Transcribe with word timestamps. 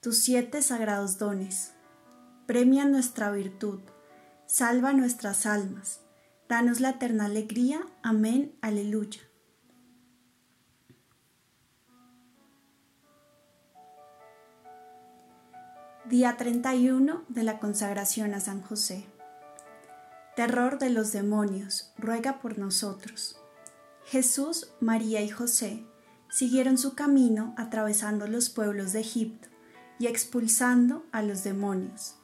tus 0.00 0.16
siete 0.20 0.62
sagrados 0.62 1.18
dones. 1.18 1.72
Premia 2.46 2.86
nuestra 2.86 3.30
virtud, 3.30 3.80
salva 4.46 4.94
nuestras 4.94 5.44
almas, 5.44 6.00
danos 6.48 6.80
la 6.80 6.90
eterna 6.90 7.26
alegría. 7.26 7.86
Amén, 8.02 8.56
aleluya. 8.62 9.20
Día 16.06 16.36
31 16.38 17.24
de 17.28 17.42
la 17.42 17.58
consagración 17.58 18.32
a 18.32 18.40
San 18.40 18.62
José. 18.62 19.04
Terror 20.34 20.78
de 20.78 20.88
los 20.88 21.12
demonios, 21.12 21.92
ruega 21.98 22.40
por 22.40 22.58
nosotros. 22.58 23.38
Jesús, 24.06 24.72
María 24.80 25.20
y 25.20 25.28
José 25.28 25.84
siguieron 26.30 26.78
su 26.78 26.94
camino 26.94 27.54
atravesando 27.58 28.26
los 28.26 28.48
pueblos 28.48 28.94
de 28.94 29.00
Egipto 29.00 29.49
y 30.00 30.06
expulsando 30.06 31.04
a 31.12 31.22
los 31.22 31.44
demonios, 31.44 32.16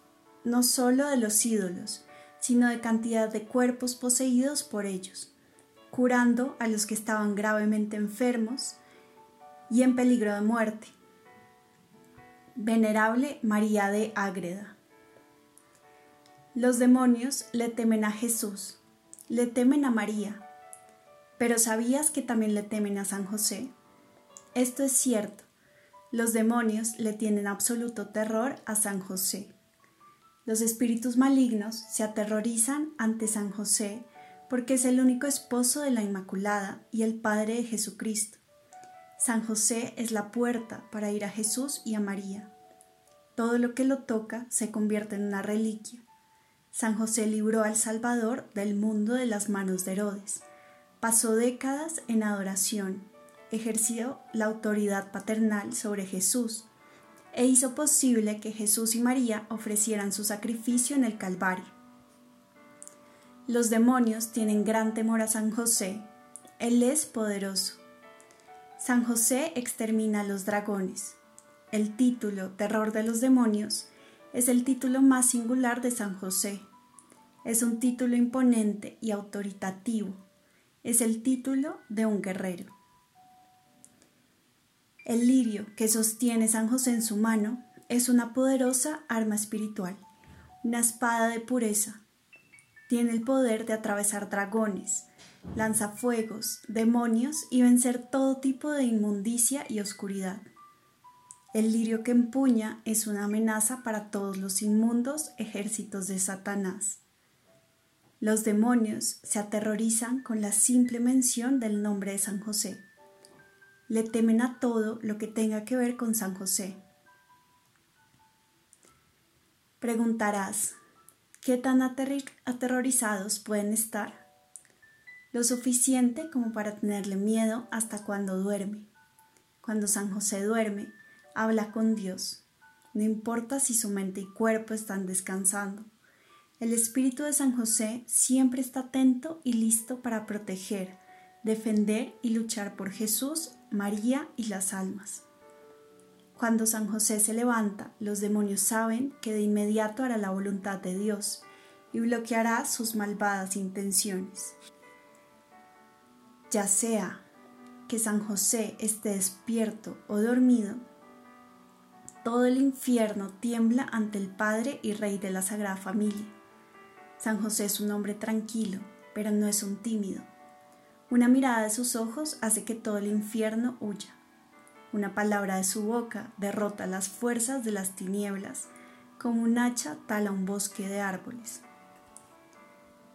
no 0.45 0.63
solo 0.63 1.09
de 1.09 1.19
los 1.19 1.45
ídolos, 1.45 2.07
sino 2.41 2.71
de 2.71 2.81
cantidad 2.81 3.29
de 3.29 3.45
cuerpos 3.45 3.95
poseídos 3.95 4.65
por 4.65 4.87
ellos, 4.87 5.35
curando 5.91 6.57
a 6.59 6.69
los 6.69 6.87
que 6.87 6.95
estaban 6.95 7.35
gravemente 7.35 7.97
enfermos 7.97 8.77
y 9.71 9.83
en 9.83 9.95
peligro 9.95 10.35
de 10.35 10.41
muerte. 10.41 10.89
Venerable 12.55 13.39
María 13.43 13.91
de 13.91 14.11
Ágreda. 14.15 14.75
Los 16.55 16.79
demonios 16.79 17.45
le 17.53 17.69
temen 17.69 18.07
a 18.07 18.11
Jesús, 18.11 18.79
le 19.29 19.47
temen 19.47 19.85
a 19.85 19.91
María, 19.91 20.41
pero 21.37 21.59
¿sabías 21.59 22.11
que 22.11 22.23
también 22.23 22.55
le 22.55 22.63
temen 22.63 22.97
a 22.97 23.05
San 23.05 23.27
José? 23.27 23.69
Esto 24.55 24.83
es 24.83 24.93
cierto, 24.93 25.45
los 26.13 26.33
demonios 26.33 26.99
le 26.99 27.13
tienen 27.13 27.47
absoluto 27.47 28.09
terror 28.09 28.57
a 28.65 28.75
San 28.75 29.01
José. 29.01 29.53
Los 30.45 30.61
espíritus 30.61 31.17
malignos 31.17 31.75
se 31.91 32.05
aterrorizan 32.05 32.91
ante 32.99 33.27
San 33.27 33.51
José 33.51 34.05
porque 34.49 34.75
es 34.75 34.85
el 34.85 35.01
único 35.01 35.27
esposo 35.27 35.81
de 35.81 35.91
la 35.91 36.03
Inmaculada 36.03 36.87
y 36.93 37.03
el 37.03 37.17
Padre 37.17 37.57
de 37.57 37.65
Jesucristo. 37.65 38.39
San 39.19 39.45
José 39.45 39.95
es 39.97 40.13
la 40.13 40.31
puerta 40.31 40.85
para 40.93 41.11
ir 41.11 41.25
a 41.25 41.31
Jesús 41.31 41.83
y 41.85 41.95
a 41.95 42.01
María. 42.01 42.53
Todo 43.35 43.59
lo 43.59 43.75
que 43.75 43.85
lo 43.85 43.99
toca 43.99 44.47
se 44.49 44.71
convierte 44.71 45.17
en 45.17 45.23
una 45.23 45.43
reliquia. 45.43 46.01
San 46.71 46.97
José 46.97 47.27
libró 47.27 47.65
al 47.65 47.75
Salvador 47.75 48.49
del 48.55 48.77
mundo 48.77 49.15
de 49.15 49.27
las 49.27 49.49
manos 49.49 49.85
de 49.85 49.93
Herodes. 49.93 50.43
Pasó 51.01 51.35
décadas 51.35 52.03
en 52.07 52.23
adoración 52.23 53.16
ejerció 53.51 54.19
la 54.33 54.47
autoridad 54.47 55.13
paternal 55.13 55.73
sobre 55.75 56.07
Jesús 56.07 56.65
e 57.33 57.45
hizo 57.45 57.75
posible 57.75 58.41
que 58.41 58.53
Jesús 58.53 58.95
y 58.95 59.01
María 59.01 59.47
ofrecieran 59.51 60.13
su 60.13 60.25
sacrificio 60.25 60.97
en 60.97 61.05
el 61.05 61.19
Calvario. 61.19 61.67
Los 63.47 63.71
demonios 63.71 64.33
tienen 64.33 64.65
gran 64.65 64.95
temor 64.95 65.21
a 65.21 65.29
San 65.29 65.51
José. 65.51 66.01
Él 66.59 66.83
es 66.83 67.07
poderoso. 67.07 67.75
San 68.79 69.05
José 69.05 69.53
extermina 69.55 70.23
a 70.23 70.25
los 70.25 70.47
dragones. 70.47 71.15
El 71.73 71.97
título 71.97 72.51
Terror 72.51 72.93
de 72.93 73.03
los 73.03 73.21
demonios 73.21 73.89
es 74.33 74.49
el 74.49 74.65
título 74.65 75.03
más 75.03 75.31
singular 75.31 75.81
de 75.81 75.91
San 75.91 76.19
José. 76.19 76.61
Es 77.45 77.63
un 77.63 77.79
título 77.79 78.17
imponente 78.17 78.99
y 79.01 79.13
autoritativo. 79.13 80.15
Es 80.83 81.01
el 81.01 81.23
título 81.23 81.79
de 81.89 82.07
un 82.07 82.23
guerrero. 82.23 82.76
El 85.07 85.29
lirio 85.29 85.67
que 85.77 85.87
sostiene 85.87 86.49
San 86.49 86.67
José 86.69 86.91
en 86.91 87.01
su 87.01 87.17
mano 87.17 87.65
es 87.89 88.09
una 88.09 88.35
poderosa 88.35 89.05
arma 89.09 89.37
espiritual, 89.37 89.97
una 90.65 90.81
espada 90.81 91.29
de 91.29 91.39
pureza. 91.39 92.03
Tiene 92.89 93.13
el 93.13 93.23
poder 93.23 93.67
de 93.67 93.75
atravesar 93.75 94.29
dragones, 94.31 95.05
lanzafuegos, 95.55 96.59
demonios 96.67 97.37
y 97.53 97.63
vencer 97.63 98.11
todo 98.11 98.39
tipo 98.39 98.73
de 98.73 98.83
inmundicia 98.83 99.65
y 99.69 99.79
oscuridad. 99.79 100.43
El 101.55 101.73
lirio 101.73 102.03
que 102.03 102.11
empuña 102.11 102.83
es 102.85 103.07
una 103.07 103.27
amenaza 103.27 103.85
para 103.85 104.11
todos 104.11 104.39
los 104.39 104.61
inmundos 104.61 105.31
ejércitos 105.39 106.09
de 106.09 106.19
Satanás. 106.19 106.99
Los 108.19 108.43
demonios 108.43 109.21
se 109.23 109.39
aterrorizan 109.39 110.25
con 110.25 110.41
la 110.41 110.51
simple 110.51 110.99
mención 110.99 111.61
del 111.61 111.81
nombre 111.81 112.11
de 112.11 112.19
San 112.19 112.41
José 112.41 112.81
le 113.89 114.03
temen 114.03 114.43
a 114.43 114.59
todo 114.59 114.99
lo 115.03 115.19
que 115.19 115.27
tenga 115.27 115.65
que 115.65 115.77
ver 115.77 115.97
con 115.97 116.15
San 116.15 116.35
José. 116.35 116.77
Preguntarás, 119.79 120.75
¿qué 121.41 121.57
tan 121.57 121.83
aterrorizados 121.83 123.39
pueden 123.39 123.73
estar? 123.73 124.27
Lo 125.33 125.45
suficiente 125.45 126.31
como 126.31 126.53
para 126.53 126.81
tenerle 126.81 127.17
miedo 127.17 127.69
hasta 127.71 128.05
cuando 128.05 128.39
duerme. 128.39 128.87
Cuando 129.61 129.87
San 129.87 130.11
José 130.13 130.43
duerme, 130.43 130.93
habla 131.35 131.71
con 131.73 131.95
Dios. 131.95 132.45
No 132.95 133.03
importa 133.03 133.61
si 133.61 133.75
su 133.75 133.91
mente 133.91 134.23
y 134.23 134.33
cuerpo 134.33 134.73
están 134.73 135.07
descansando. 135.07 135.85
El 136.59 136.73
espíritu 136.73 137.25
de 137.25 137.35
San 137.35 137.55
José 137.55 138.03
siempre 138.07 138.63
está 138.63 138.81
atento 138.81 139.41
y 139.45 139.53
listo 139.53 140.01
para 140.01 140.25
proteger, 140.25 140.97
defender 141.45 142.15
y 142.23 142.31
luchar 142.31 142.77
por 142.77 142.91
Jesús 142.91 143.56
María 143.71 144.29
y 144.37 144.45
las 144.45 144.73
almas. 144.73 145.25
Cuando 146.39 146.67
San 146.67 146.87
José 146.87 147.19
se 147.19 147.33
levanta, 147.33 147.93
los 147.99 148.21
demonios 148.21 148.61
saben 148.61 149.15
que 149.21 149.33
de 149.33 149.41
inmediato 149.41 150.05
hará 150.05 150.19
la 150.19 150.31
voluntad 150.31 150.79
de 150.79 150.97
Dios 150.97 151.43
y 151.93 152.01
bloqueará 152.01 152.65
sus 152.67 152.95
malvadas 152.95 153.57
intenciones. 153.57 154.55
Ya 156.51 156.69
sea 156.69 157.23
que 157.89 157.99
San 157.99 158.21
José 158.21 158.77
esté 158.79 159.11
despierto 159.11 159.97
o 160.09 160.21
dormido, 160.21 160.77
todo 162.23 162.45
el 162.45 162.59
infierno 162.59 163.31
tiembla 163.41 163.87
ante 163.91 164.19
el 164.19 164.29
Padre 164.29 164.81
y 164.83 164.93
Rey 164.93 165.19
de 165.19 165.31
la 165.31 165.43
Sagrada 165.43 165.77
Familia. 165.77 166.27
San 167.19 167.41
José 167.41 167.65
es 167.65 167.81
un 167.81 167.91
hombre 167.91 168.15
tranquilo, 168.15 168.81
pero 169.15 169.31
no 169.31 169.47
es 169.47 169.63
un 169.63 169.77
tímido 169.77 170.23
una 171.09 171.29
mirada 171.29 171.63
de 171.63 171.71
sus 171.71 171.95
ojos 171.95 172.37
hace 172.41 172.65
que 172.65 172.75
todo 172.75 172.99
el 172.99 173.07
infierno 173.07 173.77
huya. 173.79 174.15
Una 174.93 175.15
palabra 175.15 175.57
de 175.57 175.65
su 175.65 175.85
boca 175.85 176.33
derrota 176.37 176.87
las 176.87 177.09
fuerzas 177.09 177.65
de 177.65 177.71
las 177.71 177.91
tinieblas, 177.95 178.67
como 179.21 179.43
un 179.43 179.57
hacha 179.59 179.97
tala 180.09 180.33
un 180.33 180.47
bosque 180.47 180.89
de 180.89 181.01
árboles. 181.01 181.63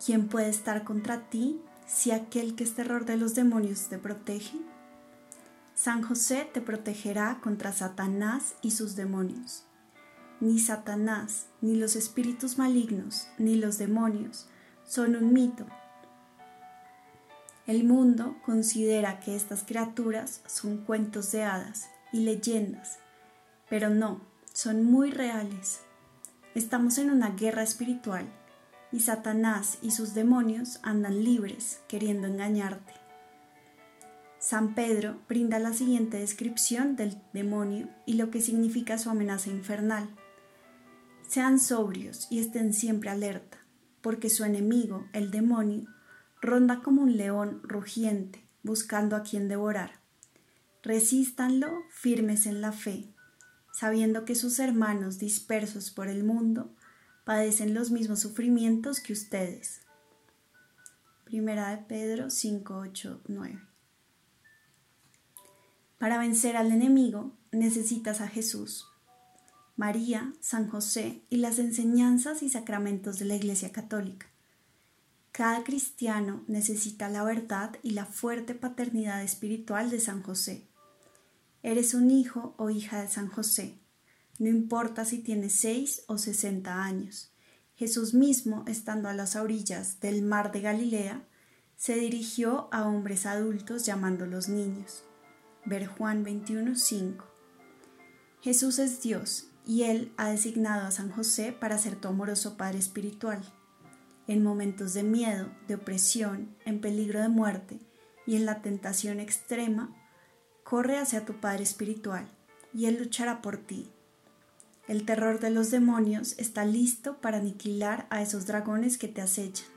¿Quién 0.04 0.30
puede 0.30 0.50
estar 0.50 0.86
contra 0.86 1.30
ti 1.30 1.62
si 1.86 2.12
aquel 2.12 2.56
que 2.56 2.64
es 2.64 2.76
terror 2.76 3.06
de 3.06 3.18
los 3.18 3.36
demonios 3.36 3.90
te 3.90 3.98
protege? 3.98 4.58
San 5.76 6.02
José 6.02 6.50
te 6.54 6.62
protegerá 6.62 7.40
contra 7.42 7.74
Satanás 7.74 8.56
y 8.62 8.72
sus 8.72 8.96
demonios. 8.96 9.66
Ni 10.40 10.60
Satanás, 10.60 11.48
ni 11.60 11.76
los 11.76 11.98
espíritus 11.98 12.58
malignos, 12.58 13.28
ni 13.38 13.56
los 13.56 13.78
demonios 13.78 14.48
son 14.86 15.16
un 15.16 15.34
mito 15.34 15.66
el 17.72 17.86
mundo 17.86 18.36
considera 18.46 19.22
que 19.22 19.34
estas 19.34 19.64
criaturas 19.64 20.42
son 20.46 20.80
cuentos 20.80 21.32
de 21.32 21.44
hadas 21.44 21.90
y 22.12 22.20
leyendas, 22.20 23.00
pero 23.70 23.90
no, 23.90 24.20
son 24.54 24.84
muy 24.84 25.10
reales. 25.10 25.80
Estamos 26.54 26.98
en 26.98 27.10
una 27.10 27.30
guerra 27.30 27.64
espiritual 27.64 28.26
y 28.92 29.00
Satanás 29.00 29.78
y 29.82 29.92
sus 29.92 30.14
demonios 30.14 30.82
andan 30.84 31.24
libres 31.24 31.80
queriendo 31.88 32.28
engañarte. 32.28 32.92
San 34.38 34.76
Pedro 34.76 35.22
brinda 35.30 35.58
la 35.58 35.72
siguiente 35.72 36.18
descripción 36.18 36.98
del 36.98 37.22
demonio 37.32 37.88
y 38.06 38.16
lo 38.16 38.32
que 38.32 38.42
significa 38.42 38.98
su 38.98 39.10
amenaza 39.10 39.50
infernal. 39.50 40.10
Sean 41.26 41.58
sobrios 41.58 42.28
y 42.30 42.40
estén 42.40 42.74
siempre 42.74 43.10
alerta, 43.10 43.60
porque 44.02 44.30
su 44.30 44.44
enemigo, 44.44 45.06
el 45.14 45.32
demonio, 45.32 45.88
ronda 46.42 46.82
como 46.82 47.04
un 47.04 47.18
león 47.18 47.62
rugiente, 47.64 48.44
buscando 48.64 49.16
a 49.16 49.24
quien 49.24 49.48
devorar. 49.48 50.02
Resístanlo 50.84 51.84
firmes 51.90 52.48
en 52.48 52.62
la 52.62 52.72
fe, 52.72 53.08
sabiendo 53.72 54.26
que 54.26 54.36
sus 54.36 54.58
hermanos 54.60 55.20
dispersos 55.20 55.92
por 55.92 56.08
el 56.08 56.24
mundo 56.24 56.74
padecen 57.24 57.74
los 57.76 57.92
mismos 57.92 58.20
sufrimientos 58.20 59.00
que 59.00 59.14
ustedes. 59.14 59.82
Primera 61.24 61.70
de 61.70 61.78
Pedro 61.78 62.30
5, 62.30 62.76
8, 62.76 63.22
9. 63.28 63.62
Para 66.00 66.18
vencer 66.18 66.58
al 66.58 66.72
enemigo 66.72 67.32
necesitas 67.52 68.22
a 68.22 68.28
Jesús, 68.28 68.88
María, 69.78 70.34
San 70.40 70.68
José 70.68 71.22
y 71.30 71.38
las 71.38 71.60
enseñanzas 71.60 72.42
y 72.42 72.50
sacramentos 72.50 73.20
de 73.20 73.26
la 73.26 73.36
Iglesia 73.36 73.72
Católica. 73.72 74.31
Cada 75.42 75.64
cristiano 75.64 76.44
necesita 76.48 77.10
la 77.10 77.24
verdad 77.24 77.76
y 77.82 77.94
la 77.94 78.06
fuerte 78.06 78.54
paternidad 78.54 79.24
espiritual 79.24 79.90
de 79.90 80.00
San 80.00 80.22
José. 80.22 80.68
Eres 81.64 81.96
un 81.96 82.12
hijo 82.12 82.54
o 82.60 82.70
hija 82.70 83.02
de 83.02 83.08
San 83.08 83.28
José, 83.28 83.80
no 84.38 84.50
importa 84.50 85.04
si 85.04 85.18
tienes 85.18 85.54
seis 85.54 86.04
o 86.06 86.20
sesenta 86.20 86.84
años. 86.84 87.34
Jesús 87.74 88.14
mismo, 88.14 88.64
estando 88.68 89.10
a 89.10 89.16
las 89.16 89.36
orillas 89.36 90.00
del 90.00 90.22
mar 90.22 90.52
de 90.52 90.62
Galilea, 90.62 91.28
se 91.76 91.96
dirigió 91.96 92.70
a 92.72 92.88
hombres 92.88 93.26
adultos 93.26 93.84
llamándolos 93.84 94.48
niños. 94.48 95.06
Ver 95.66 95.88
Juan 95.88 96.24
21:5. 96.24 97.26
Jesús 98.42 98.78
es 98.78 99.02
Dios 99.02 99.48
y 99.66 99.86
Él 99.86 100.14
ha 100.18 100.30
designado 100.30 100.86
a 100.86 100.92
San 100.92 101.10
José 101.10 101.52
para 101.52 101.80
ser 101.80 101.96
tu 101.96 102.10
amoroso 102.10 102.58
Padre 102.58 102.78
espiritual. 102.78 103.42
En 104.28 104.44
momentos 104.44 104.94
de 104.94 105.04
miedo, 105.04 105.50
de 105.68 105.76
opresión, 105.76 106.56
en 106.66 106.82
peligro 106.82 107.22
de 107.22 107.30
muerte 107.30 107.80
y 108.26 108.36
en 108.36 108.46
la 108.46 108.62
tentación 108.62 109.20
extrema, 109.20 109.96
corre 110.64 110.98
hacia 110.98 111.26
tu 111.26 111.40
Padre 111.40 111.64
espiritual 111.64 112.28
y 112.74 112.86
Él 112.86 112.98
luchará 113.00 113.42
por 113.42 113.58
ti 113.58 113.90
el 114.92 115.06
terror 115.06 115.40
de 115.40 115.52
los 115.52 115.72
demonios 115.72 116.36
está 116.38 116.66
listo 116.66 117.22
para 117.22 117.38
aniquilar 117.38 118.08
a 118.10 118.22
esos 118.22 118.46
dragones 118.46 118.98
que 118.98 119.08
te 119.08 119.22
acechan. 119.22 119.68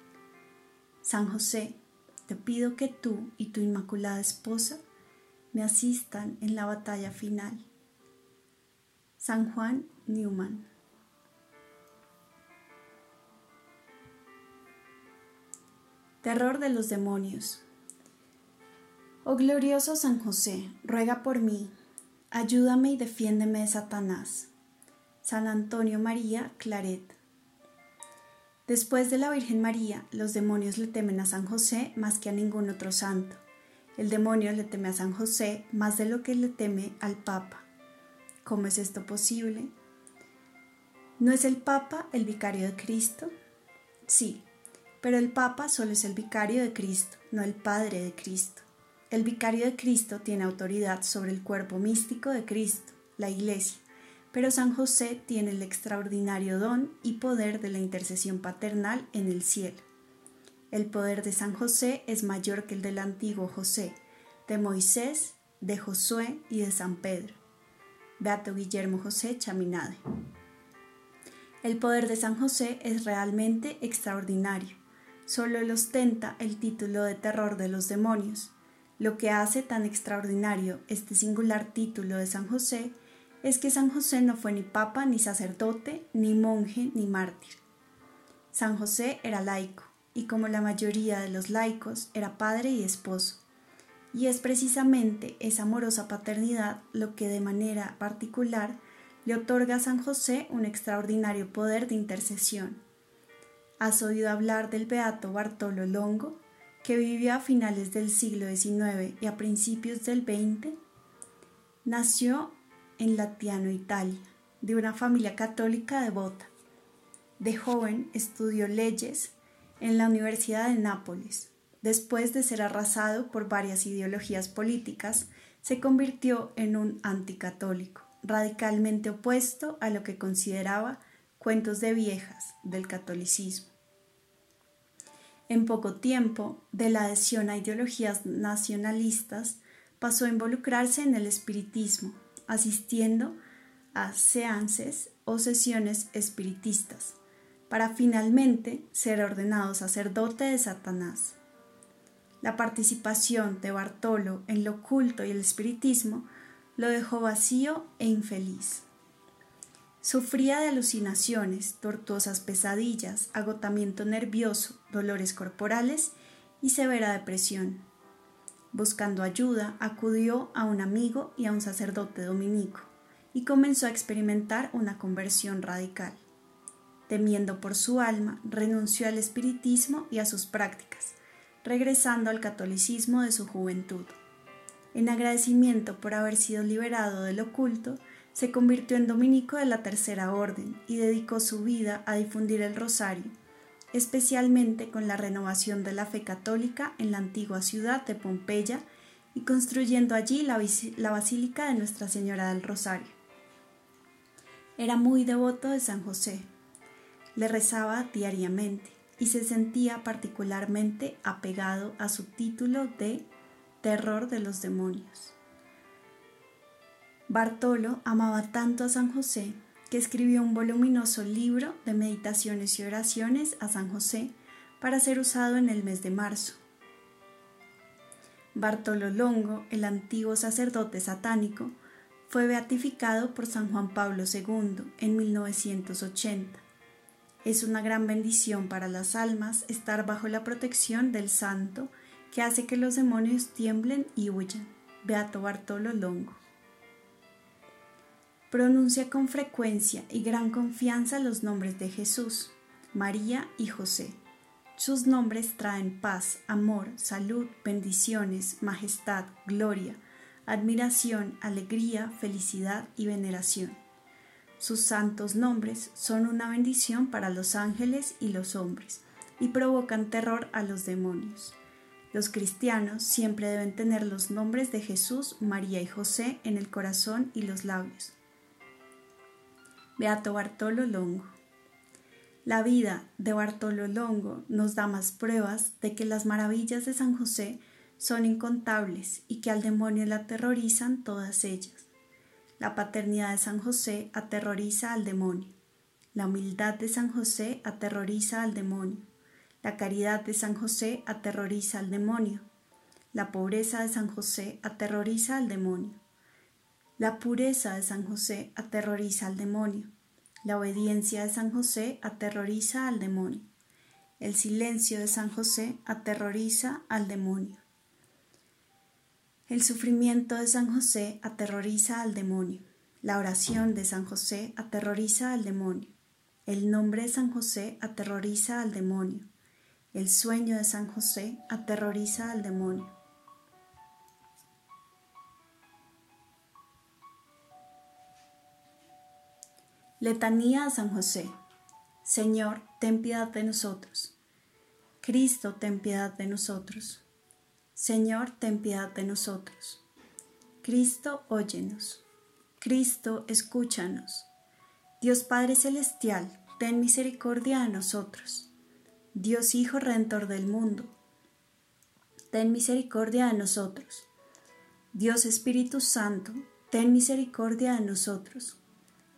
San 1.03 1.29
José, 1.29 1.77
te 2.27 2.35
pido 2.35 2.75
que 2.75 2.89
tú 2.89 3.31
y 3.37 3.51
tu 3.51 3.61
inmaculada 3.61 4.19
esposa 4.19 4.81
me 5.53 5.63
asistan 5.63 6.37
en 6.41 6.57
la 6.57 6.67
batalla 6.67 7.13
final. 7.13 7.65
San 9.17 9.53
Juan 9.53 9.87
Newman 10.09 10.67
Terror 16.25 16.59
de 16.59 16.71
los 16.71 16.89
demonios. 16.89 17.61
Oh 19.25 19.37
glorioso 19.37 19.95
San 19.95 20.19
José, 20.19 20.71
ruega 20.83 21.23
por 21.23 21.39
mí, 21.39 21.69
ayúdame 22.31 22.93
y 22.93 22.97
defiéndeme 22.97 23.61
de 23.61 23.67
Satanás 23.67 24.49
San 25.21 25.47
Antonio 25.47 25.99
María 25.99 26.53
Claret. 26.57 27.03
Después 28.67 29.11
de 29.11 29.19
la 29.19 29.29
Virgen 29.29 29.61
María, 29.61 30.07
los 30.13 30.33
demonios 30.33 30.79
le 30.79 30.87
temen 30.87 31.21
a 31.21 31.27
San 31.27 31.45
José 31.45 31.93
más 31.95 32.19
que 32.19 32.31
a 32.31 32.33
ningún 32.33 32.71
otro 32.71 32.91
santo. 32.91 33.37
El 33.99 34.09
demonio 34.09 34.51
le 34.53 34.65
teme 34.65 34.89
a 34.89 34.95
San 34.95 35.13
José 35.13 35.67
más 35.73 35.99
de 35.99 36.07
lo 36.07 36.23
que 36.23 36.35
le 36.35 36.49
teme 36.49 36.95
al 37.01 37.17
Papa. 37.17 37.65
¿Cómo 38.45 38.67
es 38.67 38.79
esto 38.79 39.05
posible? 39.05 39.69
¿No 41.19 41.33
es 41.33 41.45
el 41.45 41.59
Papa 41.59 42.09
el 42.15 42.25
vicario 42.25 42.67
de 42.67 42.77
Cristo? 42.77 43.29
Sí, 44.07 44.44
pero 45.05 45.19
el 45.19 45.31
Papa 45.31 45.69
solo 45.69 45.93
es 45.93 46.05
el 46.05 46.15
vicario 46.15 46.65
de 46.65 46.73
Cristo, 46.73 47.19
no 47.31 47.43
el 47.43 47.55
Padre 47.55 48.01
de 48.01 48.15
Cristo. 48.15 48.63
El 49.11 49.23
vicario 49.23 49.67
de 49.67 49.77
Cristo 49.77 50.21
tiene 50.21 50.45
autoridad 50.45 51.03
sobre 51.03 51.31
el 51.31 51.43
cuerpo 51.43 51.79
místico 51.79 52.31
de 52.31 52.45
Cristo, 52.45 52.93
la 53.19 53.29
Iglesia 53.29 53.85
pero 54.35 54.51
San 54.51 54.75
José 54.75 55.23
tiene 55.27 55.53
el 55.53 55.63
extraordinario 55.63 56.59
don 56.59 56.91
y 57.05 57.15
poder 57.19 57.61
de 57.61 57.71
la 57.71 57.79
intercesión 57.79 58.41
paternal 58.41 59.09
en 59.13 59.29
el 59.29 59.45
cielo. 59.45 59.81
El 60.73 60.87
poder 60.87 61.23
de 61.23 61.31
San 61.31 61.55
José 61.55 62.03
es 62.09 62.25
mayor 62.25 62.65
que 62.65 62.75
el 62.75 62.83
del 62.83 62.99
antiguo 62.99 63.47
José, 63.47 63.95
de 64.49 64.59
Moisés, 64.59 65.35
de 65.61 65.79
Josué 65.79 66.41
y 66.51 66.59
de 66.63 66.73
San 66.73 66.97
Pedro. 66.97 67.33
Beato 68.19 68.57
Guillermo 68.57 68.99
José 68.99 69.39
Chaminade. 69.39 69.99
El 71.63 71.77
poder 71.77 72.09
de 72.09 72.17
San 72.17 72.35
José 72.35 72.81
es 72.83 73.05
realmente 73.05 73.79
extraordinario. 73.83 74.84
Solo 75.27 75.59
él 75.59 75.71
ostenta 75.71 76.37
el 76.39 76.59
título 76.59 77.03
de 77.03 77.15
terror 77.15 77.57
de 77.57 77.69
los 77.69 77.89
demonios. 77.89 78.53
Lo 78.99 79.17
que 79.17 79.31
hace 79.31 79.63
tan 79.63 79.85
extraordinario 79.85 80.81
este 80.89 81.15
singular 81.15 81.73
título 81.73 82.17
de 82.17 82.27
San 82.27 82.47
José 82.47 82.93
es 83.43 83.59
que 83.59 83.71
San 83.71 83.91
José 83.91 84.23
no 84.23 84.37
fue 84.37 84.53
ni 84.53 84.63
papa, 84.63 85.07
ni 85.07 85.19
sacerdote, 85.19 86.07
ni 86.13 86.35
monje, 86.35 86.91
ni 86.95 87.07
mártir. 87.07 87.55
San 88.53 88.77
José 88.79 89.19
era 89.23 89.41
laico, 89.41 89.85
y 90.15 90.27
como 90.27 90.49
la 90.49 90.61
mayoría 90.61 91.21
de 91.21 91.29
los 91.29 91.51
laicos, 91.51 92.09
era 92.15 92.39
padre 92.39 92.71
y 92.71 92.85
esposo. 92.85 93.41
Y 94.15 94.29
es 94.29 94.39
precisamente 94.39 95.37
esa 95.41 95.65
amorosa 95.65 96.07
paternidad 96.07 96.83
lo 96.93 97.17
que 97.17 97.29
de 97.29 97.41
manera 97.41 97.97
particular 97.99 98.79
le 99.25 99.35
otorga 99.35 99.77
a 99.77 99.81
San 99.81 100.03
José 100.03 100.47
un 100.51 100.65
extraordinario 100.65 101.53
poder 101.53 101.89
de 101.89 101.97
intercesión. 101.97 102.84
¿Has 103.79 104.03
oído 104.03 104.31
hablar 104.31 104.71
del 104.71 104.87
beato 104.87 105.33
Bartolo 105.33 105.85
Longo, 105.87 106.39
que 106.85 106.97
vivió 106.97 107.35
a 107.35 107.41
finales 107.41 107.93
del 107.93 108.09
siglo 108.09 108.47
XIX 108.47 109.15
y 109.21 109.27
a 109.27 109.37
principios 109.37 110.05
del 110.05 110.23
XX? 110.23 110.75
Nació 111.85 112.53
en 112.99 113.17
Latiano, 113.17 113.71
Italia, 113.71 114.21
de 114.61 114.77
una 114.77 114.95
familia 114.95 115.35
católica 115.35 116.01
devota. 116.03 116.49
De 117.41 117.57
joven 117.57 118.09
estudió 118.15 118.69
leyes 118.69 119.33
en 119.81 119.99
la 119.99 120.09
Universidad 120.09 120.69
de 120.69 120.77
Nápoles. 120.77 121.51
Después 121.83 122.33
de 122.33 122.43
ser 122.43 122.63
arrasado 122.63 123.31
por 123.31 123.49
varias 123.49 123.87
ideologías 123.87 124.49
políticas, 124.49 125.27
se 125.61 125.81
convirtió 125.81 126.53
en 126.57 126.77
un 126.77 127.01
anticatólico, 127.03 128.03
radicalmente 128.23 129.11
opuesto 129.11 129.77
a 129.81 129.91
lo 129.91 130.03
que 130.03 130.17
consideraba 130.17 131.01
cuentos 131.45 131.81
de 131.81 131.93
viejas 131.93 132.55
del 132.63 132.89
catolicismo. 132.89 133.69
En 135.51 135.67
poco 135.67 135.97
tiempo, 135.97 136.65
de 136.73 136.89
la 136.89 137.05
adhesión 137.05 137.51
a 137.51 137.59
ideologías 137.59 138.25
nacionalistas, 138.25 139.59
pasó 139.99 140.25
a 140.25 140.31
involucrarse 140.31 141.03
en 141.03 141.15
el 141.15 141.27
espiritismo, 141.27 142.15
asistiendo 142.47 143.37
a 143.93 144.15
seances 144.15 145.11
o 145.27 145.39
sesiones 145.39 146.09
espiritistas, 146.15 147.13
para 147.69 147.91
finalmente 147.91 148.83
ser 148.93 149.23
ordenado 149.23 149.75
sacerdote 149.75 150.45
de 150.45 150.57
Satanás. 150.57 151.35
La 152.41 152.57
participación 152.57 153.61
de 153.61 153.71
Bartolo 153.71 154.43
en 154.47 154.65
lo 154.65 154.77
oculto 154.77 155.27
y 155.27 155.31
el 155.31 155.41
espiritismo 155.41 156.27
lo 156.79 156.89
dejó 156.89 157.21
vacío 157.21 157.85
e 157.99 158.07
infeliz. 158.07 158.84
Sufría 160.05 160.61
de 160.61 160.69
alucinaciones, 160.69 161.77
tortuosas 161.81 162.41
pesadillas, 162.41 163.31
agotamiento 163.33 164.05
nervioso, 164.05 164.79
dolores 164.93 165.33
corporales 165.33 166.13
y 166.61 166.69
severa 166.69 167.15
depresión. 167.15 167.79
Buscando 168.71 169.23
ayuda, 169.23 169.79
acudió 169.81 170.51
a 170.55 170.65
un 170.65 170.83
amigo 170.83 171.33
y 171.39 171.47
a 171.47 171.53
un 171.53 171.63
sacerdote 171.63 172.21
dominico 172.21 172.81
y 173.33 173.47
comenzó 173.47 173.87
a 173.87 173.89
experimentar 173.89 174.69
una 174.75 174.99
conversión 174.99 175.63
radical. 175.63 176.13
Temiendo 177.09 177.63
por 177.63 177.75
su 177.75 178.03
alma, 178.03 178.43
renunció 178.45 179.09
al 179.09 179.17
espiritismo 179.17 180.07
y 180.11 180.19
a 180.19 180.27
sus 180.27 180.45
prácticas, 180.45 181.15
regresando 181.65 182.29
al 182.29 182.41
catolicismo 182.41 183.23
de 183.23 183.33
su 183.33 183.47
juventud. 183.47 184.05
En 184.93 185.09
agradecimiento 185.09 185.99
por 185.99 186.13
haber 186.13 186.37
sido 186.37 186.63
liberado 186.63 187.23
del 187.23 187.41
oculto, 187.41 187.97
se 188.35 188.51
convirtió 188.51 188.99
en 188.99 189.07
dominico 189.07 189.57
de 189.57 189.65
la 189.65 189.83
Tercera 189.83 190.35
Orden 190.35 190.79
y 190.87 190.99
dedicó 190.99 191.41
su 191.41 191.65
vida 191.65 192.03
a 192.05 192.17
difundir 192.17 192.61
el 192.61 192.77
rosario 192.77 193.31
especialmente 193.95 194.91
con 194.91 195.07
la 195.07 195.17
renovación 195.17 195.85
de 195.85 195.93
la 195.93 196.05
fe 196.05 196.25
católica 196.25 196.95
en 196.99 197.13
la 197.13 197.19
antigua 197.19 197.63
ciudad 197.63 198.05
de 198.05 198.17
Pompeya 198.17 198.81
y 199.35 199.43
construyendo 199.43 200.17
allí 200.17 200.43
la, 200.43 200.59
Basílica 201.11 201.69
de 201.69 201.75
Nuestra 201.75 202.09
Señora 202.09 202.53
del 202.53 202.65
Rosario. 202.65 203.07
Era 204.79 204.97
muy 204.97 205.25
devoto 205.25 205.69
de 205.69 205.79
San 205.79 206.03
José. 206.03 206.41
Le 207.37 207.47
rezaba 207.47 208.09
diariamente 208.13 208.91
y 209.21 209.27
se 209.27 209.45
sentía 209.45 210.03
particularmente 210.03 211.17
apegado 211.23 211.95
a 211.99 212.09
su 212.09 212.25
título 212.25 212.89
de 212.99 213.25
terror 213.81 214.29
de 214.29 214.41
los 214.41 214.61
demonios. 214.61 215.35
Bartolo 217.29 218.01
amaba 218.05 218.43
tanto 218.53 218.85
a 218.85 218.89
San 218.89 219.13
José 219.13 219.55
que 219.91 219.97
escribió 219.97 220.43
un 220.43 220.55
voluminoso 220.55 221.23
libro 221.23 221.75
de 221.87 221.95
meditaciones 221.95 222.79
y 222.79 222.83
oraciones 222.83 223.57
a 223.61 223.69
San 223.69 223.91
José 223.91 224.31
para 224.81 225.01
ser 225.01 225.19
usado 225.19 225.57
en 225.57 225.71
el 225.71 225.83
mes 225.83 226.03
de 226.03 226.11
marzo. 226.11 226.55
Bartolo 228.55 229.11
Longo, 229.11 229.65
el 229.71 229.85
antiguo 229.85 230.37
sacerdote 230.37 231.01
satánico, 231.01 231.71
fue 232.29 232.47
beatificado 232.47 233.35
por 233.35 233.47
San 233.47 233.71
Juan 233.73 233.89
Pablo 233.89 234.25
II 234.33 234.93
en 234.99 235.17
1980. 235.17 236.59
Es 237.45 237.63
una 237.63 237.81
gran 237.81 238.07
bendición 238.07 238.69
para 238.69 238.89
las 238.89 239.17
almas 239.17 239.65
estar 239.69 240.05
bajo 240.05 240.29
la 240.29 240.45
protección 240.45 241.11
del 241.11 241.29
santo 241.31 241.89
que 242.33 242.43
hace 242.43 242.67
que 242.67 242.77
los 242.77 242.97
demonios 242.97 243.49
tiemblen 243.49 244.07
y 244.15 244.31
huyan. 244.31 244.67
Beato 245.05 245.41
Bartolo 245.41 245.93
Longo. 245.93 246.44
Pronuncia 248.55 249.11
con 249.11 249.27
frecuencia 249.27 250.05
y 250.09 250.23
gran 250.23 250.51
confianza 250.51 251.19
los 251.19 251.43
nombres 251.43 251.81
de 251.81 251.89
Jesús, 251.89 252.53
María 252.93 253.49
y 253.59 253.67
José. 253.67 254.15
Sus 254.77 255.09
nombres 255.09 255.57
traen 255.57 256.01
paz, 256.01 256.39
amor, 256.47 256.87
salud, 256.95 257.49
bendiciones, 257.65 258.59
majestad, 258.63 259.25
gloria, 259.49 259.97
admiración, 260.47 261.37
alegría, 261.41 262.13
felicidad 262.21 262.87
y 262.97 263.07
veneración. 263.07 263.77
Sus 264.59 264.83
santos 264.83 265.35
nombres 265.35 265.91
son 265.95 266.29
una 266.29 266.49
bendición 266.49 267.09
para 267.11 267.31
los 267.31 267.57
ángeles 267.57 268.15
y 268.21 268.29
los 268.29 268.55
hombres 268.55 269.01
y 269.41 269.49
provocan 269.49 270.11
terror 270.11 270.47
a 270.53 270.63
los 270.63 270.87
demonios. 270.87 271.55
Los 272.13 272.29
cristianos 272.29 273.03
siempre 273.03 273.49
deben 273.49 273.75
tener 273.75 274.07
los 274.07 274.31
nombres 274.31 274.71
de 274.71 274.81
Jesús, 274.81 275.39
María 275.41 275.83
y 275.83 275.89
José 275.89 276.39
en 276.45 276.57
el 276.57 276.71
corazón 276.71 277.33
y 277.35 277.43
los 277.43 277.65
labios. 277.65 278.13
Beato 279.97 280.33
Bartolo 280.33 280.87
Longo. 280.87 281.25
La 282.45 282.65
vida 282.65 283.05
de 283.17 283.33
Bartolo 283.33 283.87
Longo 283.87 284.45
nos 284.49 284.75
da 284.75 284.89
más 284.89 285.13
pruebas 285.13 285.81
de 285.81 285.95
que 285.95 286.05
las 286.05 286.27
maravillas 286.27 286.85
de 286.85 286.95
San 286.95 287.17
José 287.17 287.61
son 287.97 288.27
incontables 288.27 289.23
y 289.29 289.41
que 289.41 289.53
al 289.53 289.63
demonio 289.63 290.05
le 290.05 290.17
aterrorizan 290.17 291.05
todas 291.05 291.45
ellas. 291.45 291.87
La 292.59 292.75
paternidad 292.75 293.31
de 293.31 293.39
San 293.39 293.61
José 293.61 294.11
aterroriza 294.15 294.93
al 294.93 295.05
demonio. 295.05 295.49
La 296.13 296.27
humildad 296.27 296.75
de 296.75 296.89
San 296.89 297.13
José 297.13 297.61
aterroriza 297.63 298.43
al 298.43 298.53
demonio. 298.53 298.99
La 299.63 299.77
caridad 299.77 300.23
de 300.23 300.35
San 300.35 300.55
José 300.55 301.05
aterroriza 301.07 301.79
al 301.79 301.91
demonio. 301.91 302.41
La 303.13 303.31
pobreza 303.31 303.83
de 303.83 303.89
San 303.89 304.09
José 304.09 304.59
aterroriza 304.65 305.37
al 305.37 305.47
demonio. 305.47 306.04
La 306.97 307.19
pureza 307.19 307.75
de 307.75 307.83
San 307.83 308.05
José 308.07 308.53
aterroriza 308.55 309.27
al 309.27 309.37
demonio. 309.37 309.91
La 310.45 310.57
obediencia 310.57 311.25
de 311.25 311.33
San 311.33 311.51
José 311.51 311.99
aterroriza 312.03 312.87
al 312.87 313.01
demonio. 313.01 313.41
El 314.21 314.37
silencio 314.37 315.01
de 315.01 315.09
San 315.09 315.29
José 315.29 315.77
aterroriza 315.87 316.83
al 316.89 317.09
demonio. 317.09 317.59
El 319.49 319.65
sufrimiento 319.65 320.37
de 320.37 320.47
San 320.47 320.73
José 320.73 321.19
aterroriza 321.25 322.01
al 322.01 322.15
demonio. 322.15 322.61
La 323.03 323.19
oración 323.19 323.75
de 323.75 323.85
San 323.85 324.05
José 324.05 324.55
aterroriza 324.57 325.33
al 325.33 325.43
demonio. 325.43 325.89
El 326.47 326.71
nombre 326.71 327.03
de 327.03 327.09
San 327.09 327.33
José 327.33 327.77
aterroriza 327.81 328.63
al 328.63 328.73
demonio. 328.73 329.27
El 329.93 330.09
sueño 330.09 330.57
de 330.57 330.65
San 330.65 330.87
José 330.87 331.39
aterroriza 331.49 332.31
al 332.31 332.43
demonio. 332.43 332.89
Letanía 340.05 340.67
a 340.67 340.71
San 340.71 340.91
José. 340.91 341.31
Señor, 342.05 342.61
ten 342.79 343.01
piedad 343.01 343.29
de 343.29 343.43
nosotros. 343.43 344.15
Cristo, 345.01 345.55
ten 345.55 345.81
piedad 345.81 346.13
de 346.13 346.27
nosotros. 346.27 347.01
Señor, 347.73 348.31
ten 348.33 348.59
piedad 348.61 348.93
de 348.93 349.05
nosotros. 349.05 349.83
Cristo, 350.61 351.23
óyenos. 351.31 352.05
Cristo, 352.59 353.25
escúchanos. 353.29 354.27
Dios 355.01 355.25
Padre 355.25 355.57
Celestial, 355.57 356.39
ten 356.61 356.81
misericordia 356.81 357.61
de 357.61 357.71
nosotros. 357.71 358.51
Dios 359.15 359.55
Hijo 359.55 359.79
Redentor 359.79 360.27
del 360.27 360.47
mundo, 360.47 360.85
ten 362.31 362.53
misericordia 362.53 363.29
de 363.29 363.39
nosotros. 363.39 364.05
Dios 364.93 365.25
Espíritu 365.25 365.81
Santo, 365.81 366.35
ten 366.69 366.93
misericordia 366.93 367.77
de 367.77 367.87
nosotros. 367.87 368.59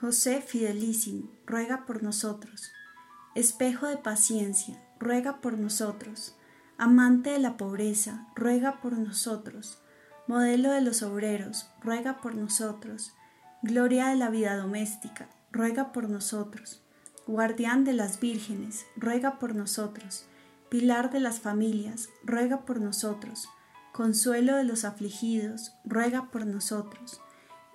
José 0.00 0.42
Fidelísimo, 0.42 1.30
ruega 1.46 1.86
por 1.86 2.02
nosotros. 2.02 2.72
Espejo 3.34 3.86
de 3.86 3.96
paciencia, 3.96 4.82
ruega 4.98 5.40
por 5.40 5.58
nosotros 5.58 6.36
amante 6.78 7.30
de 7.30 7.38
la 7.38 7.56
pobreza, 7.56 8.26
ruega 8.34 8.80
por 8.80 8.98
nosotros. 8.98 9.78
Modelo 10.26 10.72
de 10.72 10.80
los 10.80 11.02
obreros, 11.02 11.70
ruega 11.80 12.18
por 12.20 12.34
nosotros. 12.34 13.14
Gloria 13.62 14.08
de 14.08 14.16
la 14.16 14.28
vida 14.28 14.56
doméstica, 14.56 15.28
ruega 15.52 15.92
por 15.92 16.08
nosotros. 16.08 16.82
Guardián 17.26 17.84
de 17.84 17.92
las 17.92 18.20
vírgenes, 18.20 18.86
ruega 18.96 19.38
por 19.38 19.54
nosotros. 19.54 20.26
Pilar 20.68 21.10
de 21.10 21.20
las 21.20 21.40
familias, 21.40 22.08
ruega 22.24 22.64
por 22.64 22.80
nosotros. 22.80 23.48
Consuelo 23.92 24.56
de 24.56 24.64
los 24.64 24.84
afligidos, 24.84 25.72
ruega 25.84 26.30
por 26.30 26.46
nosotros. 26.46 27.20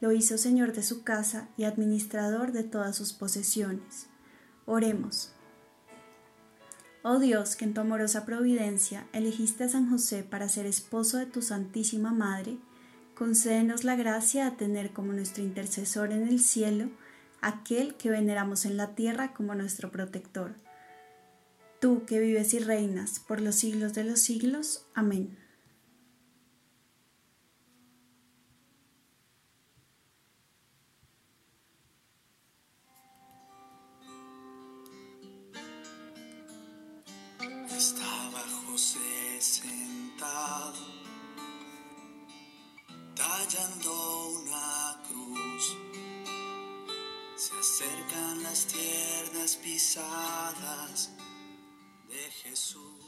Lo 0.00 0.12
hizo 0.12 0.36
Señor 0.36 0.72
de 0.72 0.82
su 0.82 1.04
casa 1.04 1.48
y 1.56 1.64
administrador 1.64 2.52
de 2.52 2.64
todas 2.64 2.96
sus 2.96 3.12
posesiones. 3.12 4.08
Oremos. 4.66 5.32
Oh 7.02 7.18
Dios, 7.18 7.56
que 7.56 7.64
en 7.64 7.72
tu 7.72 7.80
amorosa 7.80 8.26
providencia 8.26 9.06
elegiste 9.12 9.64
a 9.64 9.68
San 9.68 9.88
José 9.88 10.24
para 10.24 10.48
ser 10.48 10.66
esposo 10.66 11.18
de 11.18 11.26
tu 11.26 11.40
Santísima 11.40 12.12
Madre, 12.12 12.58
concédenos 13.14 13.84
la 13.84 13.96
gracia 13.96 14.44
de 14.44 14.56
tener 14.56 14.92
como 14.92 15.12
nuestro 15.12 15.42
intercesor 15.42 16.12
en 16.12 16.26
el 16.26 16.40
cielo 16.40 16.90
aquel 17.40 17.94
que 17.94 18.10
veneramos 18.10 18.64
en 18.64 18.76
la 18.76 18.94
tierra 18.94 19.32
como 19.32 19.54
nuestro 19.54 19.90
protector. 19.90 20.56
Tú 21.80 22.04
que 22.06 22.18
vives 22.18 22.54
y 22.54 22.58
reinas 22.58 23.20
por 23.20 23.40
los 23.40 23.54
siglos 23.54 23.94
de 23.94 24.04
los 24.04 24.20
siglos. 24.20 24.86
Amén. 24.94 25.38
José 38.76 39.40
sentado, 39.40 40.84
tallando 43.14 44.28
una 44.28 45.02
cruz. 45.08 45.78
Se 47.36 47.54
acercan 47.58 48.42
las 48.42 48.66
tiernas 48.66 49.56
pisadas 49.56 51.10
de 52.06 52.30
Jesús. 52.42 53.05